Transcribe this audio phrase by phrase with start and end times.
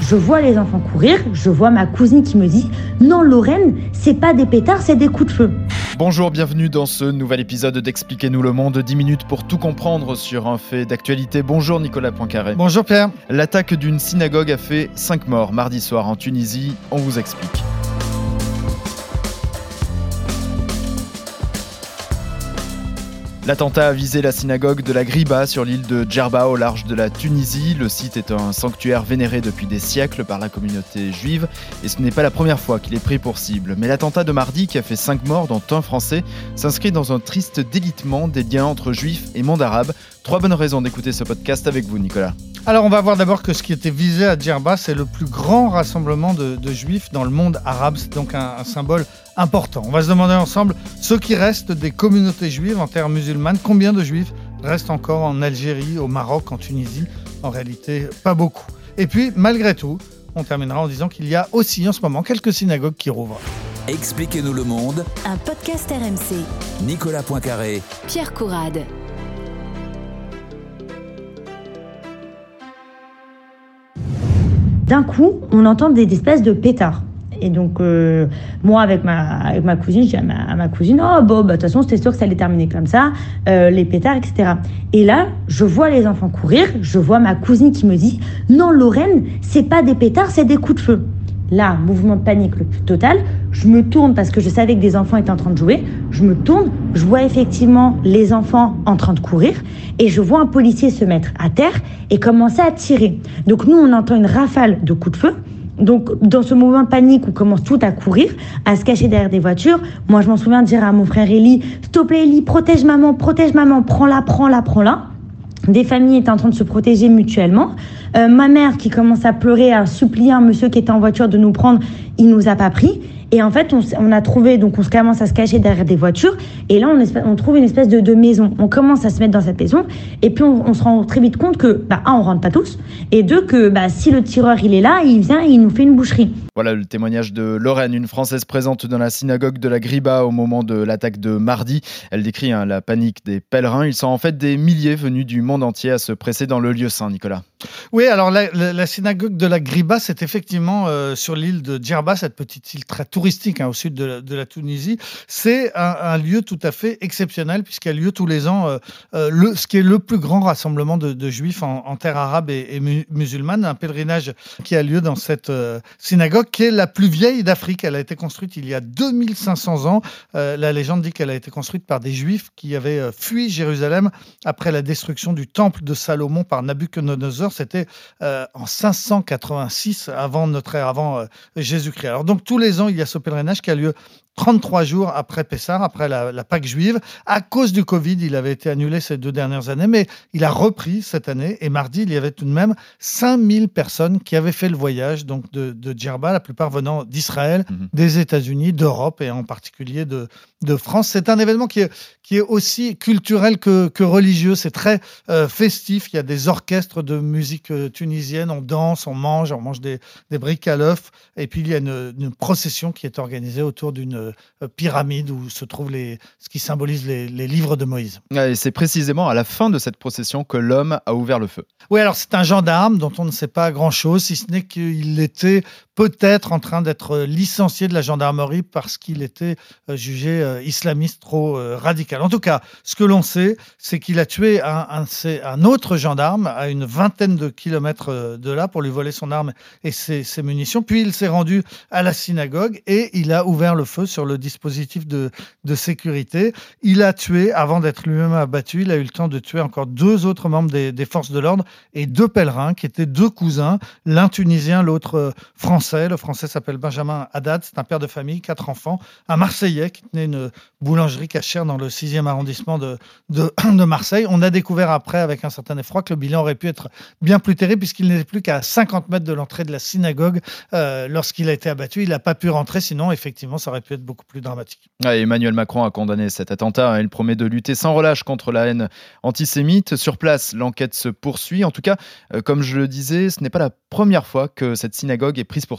[0.00, 4.14] Je vois les enfants courir, je vois ma cousine qui me dit Non, Lorraine, c'est
[4.14, 5.50] pas des pétards, c'est des coups de feu.
[5.96, 8.78] Bonjour, bienvenue dans ce nouvel épisode d'Expliquez-nous le monde.
[8.78, 11.42] 10 minutes pour tout comprendre sur un fait d'actualité.
[11.42, 12.54] Bonjour Nicolas Poincaré.
[12.56, 13.10] Bonjour Pierre.
[13.30, 16.74] L'attaque d'une synagogue a fait 5 morts mardi soir en Tunisie.
[16.90, 17.62] On vous explique.
[23.46, 26.94] L'attentat a visé la synagogue de la Griba sur l'île de Djerba au large de
[26.94, 27.74] la Tunisie.
[27.78, 31.46] Le site est un sanctuaire vénéré depuis des siècles par la communauté juive
[31.84, 33.74] et ce n'est pas la première fois qu'il est pris pour cible.
[33.76, 36.24] Mais l'attentat de mardi qui a fait 5 morts dont un français
[36.56, 39.92] s'inscrit dans un triste délitement des liens entre juifs et monde arabe.
[40.22, 42.32] Trois bonnes raisons d'écouter ce podcast avec vous Nicolas.
[42.66, 45.26] Alors on va voir d'abord que ce qui était visé à Djerba, c'est le plus
[45.26, 47.96] grand rassemblement de, juifs dans le monde arabe.
[47.98, 49.04] C'est donc un, un, symbole
[49.36, 49.82] important.
[49.84, 53.58] On va se demander ensemble ce qui reste des communautés juives en terre musulmane.
[53.62, 54.32] Combien de juifs
[54.62, 57.04] restent encore en Algérie, au Maroc, en Tunisie?
[57.42, 58.64] En réalité, pas beaucoup.
[58.96, 59.98] Et puis, malgré tout,
[60.34, 63.40] on terminera en disant qu'il y a aussi en ce moment quelques synagogues qui rouvrent.
[63.88, 65.04] Expliquez-nous le monde.
[65.26, 66.86] Un podcast RMC.
[66.86, 67.82] Nicolas Poincaré.
[68.06, 68.86] Pierre Courade.
[74.86, 77.02] D'un coup, on entend des espèces de pétards.
[77.40, 78.26] Et donc, euh,
[78.62, 81.52] moi, avec ma, avec ma cousine, je dis à ma, cousine, oh, bon, bah, de
[81.52, 83.12] toute façon, c'était sûr que ça allait terminer comme ça,
[83.48, 84.52] euh, les pétards, etc.
[84.92, 88.70] Et là, je vois les enfants courir, je vois ma cousine qui me dit, non,
[88.70, 91.06] Lorraine, c'est pas des pétards, c'est des coups de feu.
[91.50, 93.18] Là, mouvement de panique le plus total.
[93.52, 95.84] Je me tourne parce que je savais que des enfants étaient en train de jouer.
[96.10, 99.52] Je me tourne, je vois effectivement les enfants en train de courir
[99.98, 101.74] et je vois un policier se mettre à terre
[102.10, 103.20] et commencer à tirer.
[103.46, 105.34] Donc nous, on entend une rafale de coups de feu.
[105.78, 108.28] Donc, dans ce mouvement de panique, on commence tout à courir,
[108.64, 109.80] à se cacher derrière des voitures.
[110.08, 113.12] Moi, je m'en souviens de dire à mon frère Eli, s'il te Eli, protège maman,
[113.12, 115.06] protège maman, prends-la, prends-la, prends-la.
[115.66, 117.70] Des familles étaient en train de se protéger mutuellement.
[118.16, 121.28] Euh, ma mère qui commence à pleurer, à supplier un monsieur qui était en voiture
[121.28, 121.80] de nous prendre,
[122.18, 123.00] il nous a pas pris.
[123.32, 126.36] Et en fait, on, a trouvé, donc on commence à se cacher derrière des voitures.
[126.68, 128.54] Et là, on, on trouve une espèce de, maison.
[128.60, 129.86] On commence à se mettre dans cette maison.
[130.22, 132.78] Et puis, on, se rend très vite compte que, bah, un, on rentre pas tous.
[133.10, 135.70] Et deux, que bah, si le tireur, il est là, il vient et il nous
[135.70, 136.32] fait une boucherie.
[136.54, 140.30] Voilà le témoignage de Lorraine, une Française présente dans la synagogue de la Griba au
[140.30, 141.80] moment de l'attaque de mardi.
[142.12, 143.84] Elle décrit hein, la panique des pèlerins.
[143.84, 146.70] Ils sont en fait des milliers venus du monde entier à se presser dans le
[146.70, 147.42] lieu saint, Nicolas.
[147.92, 152.36] Oui, alors la, synagogue de la Griba, c'est effectivement euh, sur l'île de Djerba, cette
[152.36, 154.98] petite île très touristique hein, au sud de, la Tunisie.
[155.28, 158.78] C'est un, lieu tout à fait exceptionnel puisqu'il y a lieu tous les ans euh,
[159.14, 162.80] euh, le, ce qui est le plus grand rassemblement de, juifs en, terre arabe et,
[163.10, 165.50] musulmane, un pèlerinage qui a lieu dans cette
[165.98, 167.84] synagogue qui est la plus vieille d'Afrique.
[167.84, 170.02] Elle a été construite il y a 2500 ans.
[170.34, 174.10] la légende dit qu'elle a été construite par des juifs qui avaient fui Jérusalem
[174.44, 177.86] après la destruction du temple de Salomon par Nabucodonosor c'était
[178.22, 181.26] euh, en 586 avant notre ère, avant euh,
[181.56, 182.08] Jésus-Christ.
[182.08, 183.94] Alors donc tous les ans, il y a ce pèlerinage qui a lieu
[184.36, 187.00] 33 jours après Pessah, après la, Pâque juive.
[187.24, 190.50] À cause du Covid, il avait été annulé ces deux dernières années, mais il a
[190.50, 191.56] repris cette année.
[191.60, 195.24] Et mardi, il y avait tout de même 5000 personnes qui avaient fait le voyage
[195.24, 197.88] donc de, de Djerba, la plupart venant d'Israël, mhm.
[197.92, 200.28] des États-Unis, d'Europe et en particulier de,
[200.62, 201.08] de France.
[201.08, 204.56] C'est un événement qui est, qui est aussi culturel que, que religieux.
[204.56, 206.12] C'est très euh, festif.
[206.12, 208.50] Il y a des orchestres de musique euh, tunisienne.
[208.50, 211.10] On danse, on mange, on mange des, des briques à l'œuf.
[211.36, 214.23] Et puis il y a une, une procession qui est organisée autour d'une
[214.76, 218.20] pyramide où se trouvent les, ce qui symbolise les, livres de Moïse.
[218.30, 221.66] Et c'est précisément à la fin de cette procession que l'homme a ouvert le feu.
[221.90, 225.20] Oui, alors c'est un gendarme dont on ne sait pas grand-chose, si ce n'est qu'il
[225.20, 225.62] était
[225.94, 229.56] peut-être en train d'être licencié de la gendarmerie parce qu'il était
[229.88, 232.22] euh, jugé euh, islamiste trop radical.
[232.22, 236.68] En tout cas, ce que l'on sait, c'est qu'il a tué un, autre gendarme à
[236.68, 240.82] une vingtaine de kilomètres de là pour lui voler son arme et ses, munitions.
[240.82, 244.38] Puis il s'est rendu à la synagogue et il a ouvert le feu sur le
[244.38, 245.30] dispositif de,
[245.74, 246.52] sécurité.
[246.82, 249.86] Il a tué, avant d'être lui-même abattu, il a eu le temps de tuer encore
[249.86, 254.28] deux autres membres des forces de l'ordre et deux pèlerins qui étaient deux cousins, l'un
[254.28, 255.83] tunisien, l'autre français.
[255.92, 258.98] Le français s'appelle Benjamin Haddad, c'est un père de famille, quatre enfants,
[259.28, 260.50] un Marseillais qui tenait une
[260.80, 262.98] boulangerie cachère dans le 6e arrondissement de,
[263.28, 264.26] de, de Marseille.
[264.28, 266.88] On a découvert après, avec un certain effroi, que le bilan aurait pu être
[267.22, 270.40] bien plus terrible puisqu'il n'était plus qu'à 50 mètres de l'entrée de la synagogue
[270.72, 272.02] euh, lorsqu'il a été abattu.
[272.02, 274.90] Il n'a pas pu rentrer, sinon effectivement ça aurait pu être beaucoup plus dramatique.
[275.04, 276.92] Ouais, Emmanuel Macron a condamné cet attentat.
[276.92, 277.00] hein.
[277.00, 278.88] Il promet de lutter sans relâche contre la haine
[279.22, 279.96] antisémite.
[279.96, 281.64] Sur place, l'enquête se poursuit.
[281.64, 281.96] En tout cas,
[282.34, 285.44] euh, comme je le disais, ce n'est pas la première fois que cette synagogue est
[285.44, 285.73] prise pour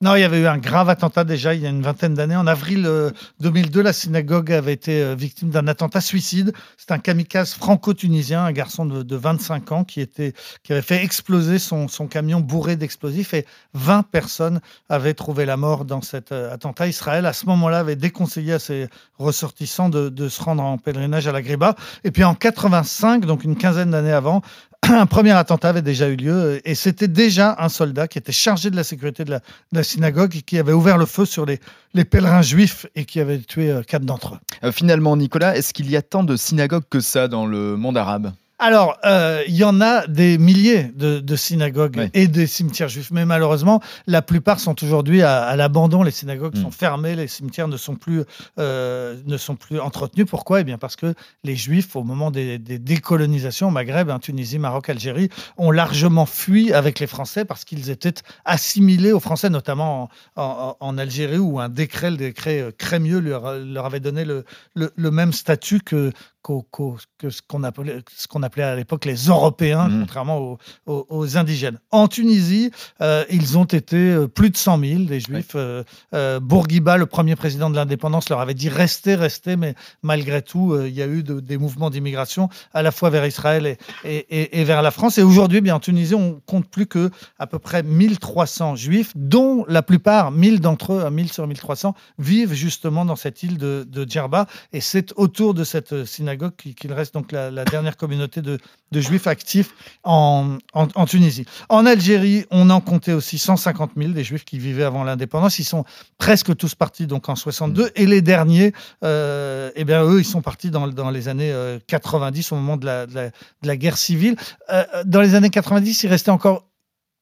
[0.00, 2.36] Non, il y avait eu un grave attentat déjà il y a une vingtaine d'années.
[2.36, 3.10] En avril euh,
[3.40, 6.52] 2002, la synagogue avait été euh, victime d'un attentat suicide.
[6.76, 10.32] C'est un kamikaze franco-tunisien, un garçon de, de 25 ans qui, était,
[10.62, 15.56] qui avait fait exploser son, son camion bourré d'explosifs et 20 personnes avaient trouvé la
[15.56, 16.86] mort dans cet euh, attentat.
[16.86, 18.88] Israël, à ce moment-là, avait déconseillé à ses
[19.18, 21.74] ressortissants de, de se rendre en pèlerinage à la Griba.
[22.04, 24.42] Et puis en 85, donc une quinzaine d'années avant,
[24.82, 28.70] un premier attentat avait déjà eu lieu et c'était déjà un soldat qui était chargé
[28.70, 29.38] de la sécurité de
[29.72, 31.60] la, synagogue et qui avait ouvert le feu sur les,
[31.94, 34.38] les pèlerins juifs et qui avait tué euh, quatre d'entre eux.
[34.64, 37.96] Euh, finalement, Nicolas, est-ce qu'il y a tant de synagogues que ça dans le monde
[37.96, 38.32] arabe?
[38.62, 43.10] Alors, euh, il y en a des milliers de, de synagogues et des cimetières juifs,
[43.10, 46.02] mais malheureusement, la plupart sont aujourd'hui à, à l'abandon.
[46.02, 46.62] Les synagogues Mm.
[46.62, 48.22] sont fermées, les cimetières ne sont plus,
[48.58, 50.26] euh, ne sont plus entretenus.
[50.28, 50.60] Pourquoi?
[50.60, 54.58] Eh bien, parce que les juifs, au moment des, des décolonisations au Maghreb, hein, Tunisie,
[54.58, 60.10] Maroc, Algérie, ont largement fui avec les Français parce qu'ils étaient assimilés aux Français, notamment
[60.36, 64.26] en, en- en Algérie, où un décret, le décret euh, Crémieux, leur, leur avait donné
[64.26, 69.14] le, le- le même statut que, ce qu'on appelait, ce qu'on appelait à l'époque les
[69.28, 70.00] Européens, Mhm.
[70.00, 71.78] contrairement aux, aux- aux indigènes.
[71.92, 72.70] En Tunisie,
[73.00, 75.52] euh, ils ont été euh, plus de 100 000, des Juifs.
[75.54, 80.42] Euh, euh, Bourguiba, le premier président de l'indépendance, leur avait dit restez, restez, mais malgré
[80.42, 83.78] tout, il y a eu de- des mouvements d'immigration à la fois vers Israël et,
[84.04, 85.18] et- et- et vers la France.
[85.18, 89.12] Et aujourd'hui, eh bien en Tunisie, on compte plus que à peu près 1300 Juifs,
[89.14, 93.86] dont la plupart, 1000 d'entre eux, 1000 sur 1300, vivent justement dans cette île de,
[93.88, 94.46] de Djerba.
[94.72, 98.58] Et c'est autour de cette synagogue qu'il qu'il reste donc la, la dernière communauté de,
[98.92, 99.70] de juifs actifs
[100.04, 101.44] en, en- en Tunisie.
[101.68, 105.58] En Algérie, on en comptait aussi 150 000 des juifs qui vivaient avant l'indépendance.
[105.58, 105.84] Ils sont
[106.18, 107.90] presque tous partis donc en 62.
[107.94, 108.72] Et les derniers,
[109.04, 112.76] euh, eh bien, eux, ils sont partis dans, dans les années euh, 90, au moment
[112.76, 114.36] de la, de la- de la guerre civile.
[114.72, 116.64] Euh, dans les années 90, il restait encore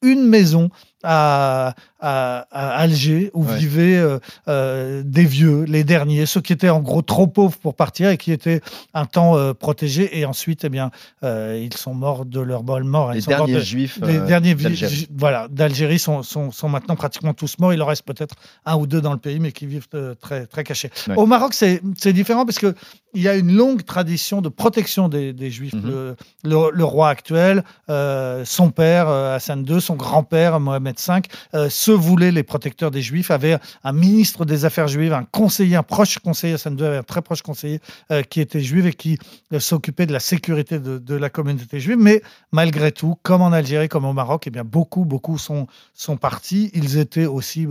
[0.03, 0.70] une maison
[1.05, 3.56] à, à- à Alger où Ouais.
[3.56, 4.19] vivaient euh,
[4.49, 8.17] euh, des vieux, les derniers, ceux qui étaient en gros trop pauvres pour partir et
[8.17, 8.61] qui étaient
[8.95, 10.19] un temps euh, protégés.
[10.19, 10.91] Et ensuite, eh bien,
[11.23, 13.12] ils sont morts de leur bol mort.
[13.12, 17.59] Les derniers de- juifs les derniers ju- voilà, d'Algérie sont, sont, sont maintenant pratiquement tous
[17.59, 17.73] morts.
[17.73, 18.35] Il en reste peut-être
[18.67, 19.89] un ou deux dans le pays, mais qui vivent
[20.21, 20.91] très, très cachés.
[21.09, 21.15] Ouais.
[21.17, 21.81] Au Maroc, c'est
[22.12, 22.75] différent parce que
[23.15, 25.73] il y a une longue tradition de protection des, des Juifs.
[25.75, 25.87] Mhm.
[25.91, 27.65] le, le- le roi actuel,
[28.44, 30.88] son père Hassan II, son grand-père Mohamed
[31.55, 35.76] Euh, se voulaient les protecteurs des Juifs, avaient un ministre des Affaires juives, un conseiller,
[35.76, 37.81] un proche conseiller, II avait un très proche conseiller
[38.11, 39.19] euh, qui était juif et qui
[39.52, 41.99] euh, s'occupait de la sécurité de, la communauté juive.
[41.99, 45.67] Mais malgré tout, comme en Algérie, comme au Maroc, eh bien, beaucoup, beaucoup sont,
[46.20, 46.70] partis.
[46.75, 47.67] Ils étaient aussi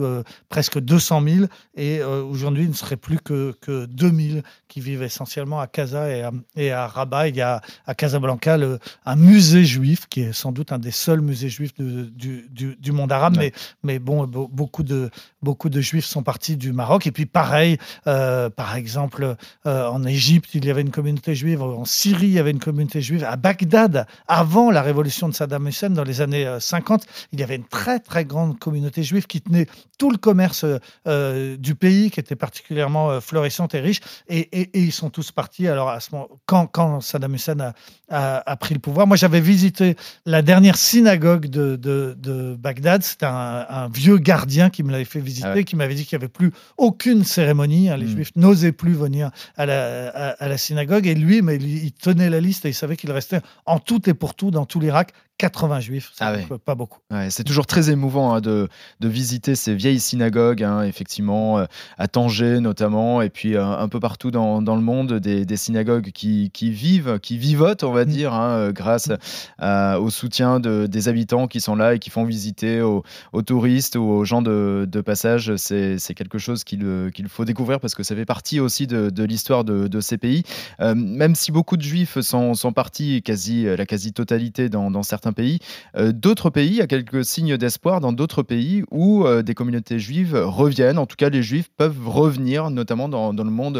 [0.50, 5.60] presque 200 000 et aujourd'hui, il ne serait plus que, que 2000 qui vivent essentiellement
[5.60, 6.08] à Casa
[6.56, 7.30] et à, Rabat.
[7.30, 8.58] Il y a à Casablanca
[9.06, 13.38] un musée juif qui est sans doute un des seuls musées juifs du monde arabe.
[13.38, 13.54] Ouais.
[13.84, 15.10] Mais, mais bon, be- beaucoup de,
[15.42, 17.08] beaucoup de juifs sont partis du Maroc.
[17.08, 17.78] Et puis pareil,
[18.08, 21.62] euh, par exemple, euh, en Égypte, il y avait une communauté juive.
[21.62, 23.24] En Syrie, il y avait une communauté juive.
[23.24, 27.44] À Bagdad, avant la révolution de Saddam Hussein, dans les années euh, 50, il y
[27.44, 29.68] avait une très, très grande communauté juive qui tenait
[29.98, 30.66] tout le commerce
[31.08, 34.00] euh, du pays, qui était particulièrement euh, florissante et riche.
[34.28, 35.68] Et, et- et ils sont tous partis.
[35.68, 37.74] Alors, à ce moment, quand, quand Saddam Hussein a,
[38.10, 39.96] a- a pris le pouvoir, moi, j'avais visité
[40.26, 42.97] la dernière synagogue de, de- de Bagdad.
[43.04, 45.64] C'était un, un vieux gardien qui me l'avait fait visiter, Ah ouais.
[45.64, 47.90] qui m'avait dit qu'il n'y avait plus aucune cérémonie.
[47.90, 47.98] hein.
[47.98, 48.10] les Mm.
[48.10, 51.08] juifs n'osaient plus venir à la, à, à la synagogue.
[51.08, 54.10] Et lui, mais il, il tenait la liste et il savait qu'il restait en tout
[54.10, 56.12] et pour tout dans tout l'Irak 80 juifs.
[56.16, 56.48] C'est Ah ouais.
[56.66, 57.00] pas beaucoup.
[57.12, 58.68] Ouais, c'est toujours très émouvant hein, de,
[59.00, 61.66] de visiter ces vieilles synagogues, hein, effectivement, euh,
[61.98, 65.58] à Tanger notamment, et puis euh, un peu partout dans, dans le monde, des, des
[65.58, 68.10] synagogues qui, qui vivent, qui vivotent, on va Mm.
[68.10, 69.12] dire, hein, euh, grâce
[69.60, 73.04] à- au soutien de, des habitants qui sont là et qui font visiter aux,
[73.34, 75.56] aux touristes ou aux gens de, de passage.
[75.58, 76.82] C'est quelque chose qu'il
[77.28, 80.44] faut découvrir parce que ça fait partie aussi de, l'histoire de, de ces pays.
[80.80, 85.27] Euh, même si beaucoup de juifs sont, sont partis, quasi, la quasi-totalité dans, dans certains
[85.34, 85.60] pays,
[85.96, 89.54] euh, d'autres pays, il y a quelques signes d'espoir dans d'autres pays où euh, des
[89.54, 90.98] communautés juives reviennent.
[90.98, 93.78] En tout cas, les juifs peuvent revenir, notamment dans, dans le monde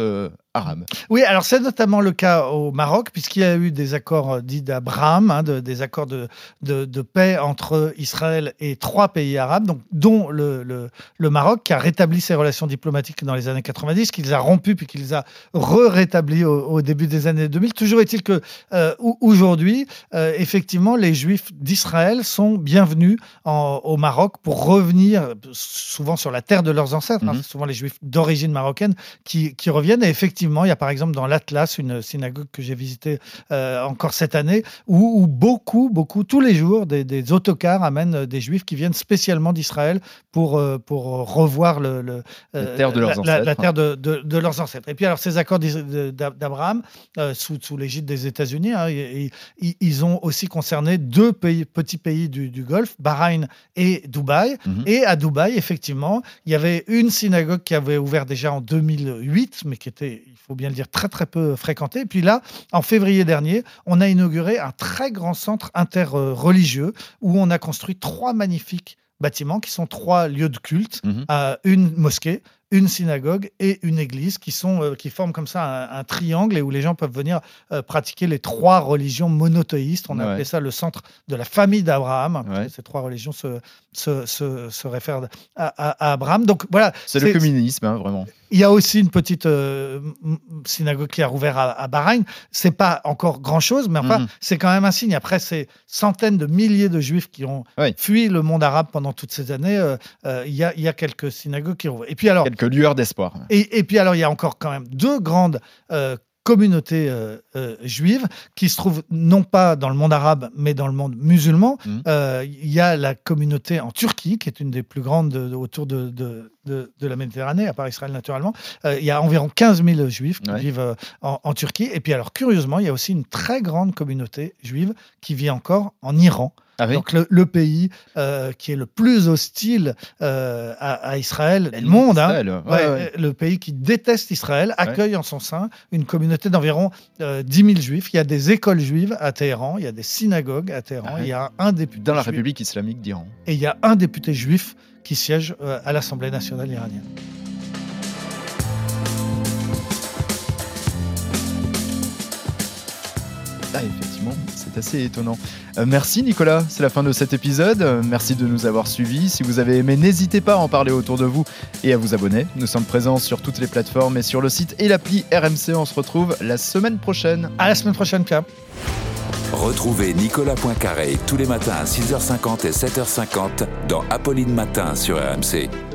[1.10, 4.40] Oui, alors c'est notamment le cas au Maroc, puisqu'il y a eu des accords euh,
[4.40, 6.28] dits d'Abraham, hein, de- des accords de,
[6.62, 11.62] de, de paix entre Israël et trois pays arabes, donc, dont le, le, le Maroc,
[11.64, 15.14] qui a rétabli ses relations diplomatiques dans les années 90, qu'il a rompu, puis qu'il
[15.14, 15.24] a
[15.54, 17.72] re-rétabli au, au début des années 2000.
[17.74, 18.40] Toujours est-il que
[18.72, 25.34] euh, au- aujourd'hui, euh, effectivement, les Juifs d'Israël sont bienvenus en- au Maroc pour revenir
[25.52, 27.24] souvent sur la terre de leurs ancêtres.
[27.28, 27.32] hein.
[27.34, 27.42] Mhm.
[27.42, 30.02] C'est souvent les Juifs d'origine marocaine qui, qui reviennent.
[30.02, 30.28] Et effectivement,
[30.64, 33.18] il y a par exemple dans l'Atlas une synagogue que j'ai visitée
[33.52, 38.14] euh, encore cette année où, où beaucoup, beaucoup, tous les jours, des, des autocars amènent
[38.14, 40.00] euh, des Juifs qui viennent spécialement d'Israël
[40.32, 43.60] pour, euh, pour revoir le, le, La terre de leurs la- la- la ancêtres.
[43.62, 44.88] terre de, de- de leurs ancêtres.
[44.88, 46.82] Et puis alors ces accords d'Abraham,
[47.34, 49.30] sous, sous l'égide des États-Unis, hein, ils-
[49.80, 54.56] ils ont aussi concerné deux pays, petits pays du, du Golfe, Bahreïn et Dubaï.
[54.66, 54.82] Mhm.
[54.86, 59.62] Et à Dubaï, effectivement, il y avait une synagogue qui avait ouvert déjà en 2008,
[59.64, 62.00] mais qui était, il faut bien le dire, très très peu fréquentée.
[62.00, 62.42] Et puis là,
[62.72, 67.96] en février dernier, on a inauguré un très grand centre interreligieux où on a construit
[67.96, 71.24] trois magnifiques bâtiments qui sont trois lieux de culte, Mhm.
[71.30, 75.64] euh, une mosquée, une synagogue et une église qui sont euh, qui forment comme ça
[75.94, 77.40] un, un triangle et où les gens peuvent venir
[77.72, 80.06] euh, pratiquer les trois religions monothéistes.
[80.10, 80.30] On a Ouais.
[80.32, 82.44] appelé ça le centre de la famille d'Abraham.
[82.48, 82.68] Ouais.
[82.68, 83.58] Ces trois religions se,
[83.92, 85.22] se, se, se réfèrent
[85.56, 86.44] à, à- à Abraham.
[86.44, 88.26] Donc voilà, C'est le communisme, hein, vraiment.
[88.50, 90.00] il y a aussi une petite euh,
[90.66, 92.24] synagogue qui a rouvert à, à Bahreïn.
[92.50, 94.26] C'est pas encore grand chose, mais enfin, Mhm.
[94.40, 95.14] c'est quand même un signe.
[95.14, 97.94] Après ces centaines de milliers de juifs qui ont Oui.
[97.96, 99.96] fui le monde arabe pendant toutes ces années, euh,
[100.26, 102.04] euh, il y, a, il y a quelques synagogues qui rouvrent.
[102.08, 103.34] Et puis alors, Quelques lueurs d'espoir.
[103.50, 105.60] et, et puis alors, il y a encore quand même deux grandes
[105.92, 110.72] euh, communautés euh, euh, juives qui se trouvent non pas dans le monde arabe, mais
[110.72, 111.76] dans le monde musulman.
[112.06, 115.48] Euh, Il y a la communauté en Turquie, qui est une des plus grandes de-
[115.50, 118.54] de- autour de, de, de- de la Méditerranée, à part Israël naturellement.
[118.86, 120.60] Euh, il y a environ 15 000 juifs qui Ouais.
[120.60, 121.90] vivent euh, en, en Turquie.
[121.92, 125.50] Et puis alors, curieusement, il y a aussi une très grande communauté juive qui vit
[125.50, 126.54] encore en Iran.
[126.78, 131.18] Ah oui Donc le, le pays euh, qui est le plus hostile euh, à, à
[131.18, 132.28] Israël, du monde, hein.
[132.28, 133.12] Israël, ouais, Ouais, ouais.
[133.18, 137.80] le pays qui déteste Israël accueille en son sein une communauté d'environ euh, 10 000
[137.80, 138.10] juifs.
[138.12, 141.08] Il y a des écoles juives à Téhéran, il y a des synagogues à Téhéran,
[141.16, 143.26] Ah il y a un député Dans la juif- République islamique d'Iran.
[143.46, 147.02] et il y a un député juif qui siège euh, à l'Assemblée nationale iranienne.
[154.54, 155.38] C'est assez étonnant.
[155.78, 157.82] Euh, merci Nicolas, c'est la fin de cet épisode.
[157.82, 159.28] Euh, merci de nous avoir suivis.
[159.28, 161.44] Si vous avez aimé, n'hésitez pas à en parler autour de vous
[161.84, 162.46] et à vous abonner.
[162.56, 165.74] Nous sommes présents sur toutes les plateformes et sur le site et l'appli RMC.
[165.74, 167.50] On se retrouve la semaine prochaine.
[167.58, 168.42] À la semaine prochaine, Pierre.
[169.52, 175.87] Retrouvez Nicolas Poincaré tous les matins à 6h50 et 7h50 dans Apolline Matin sur RMC.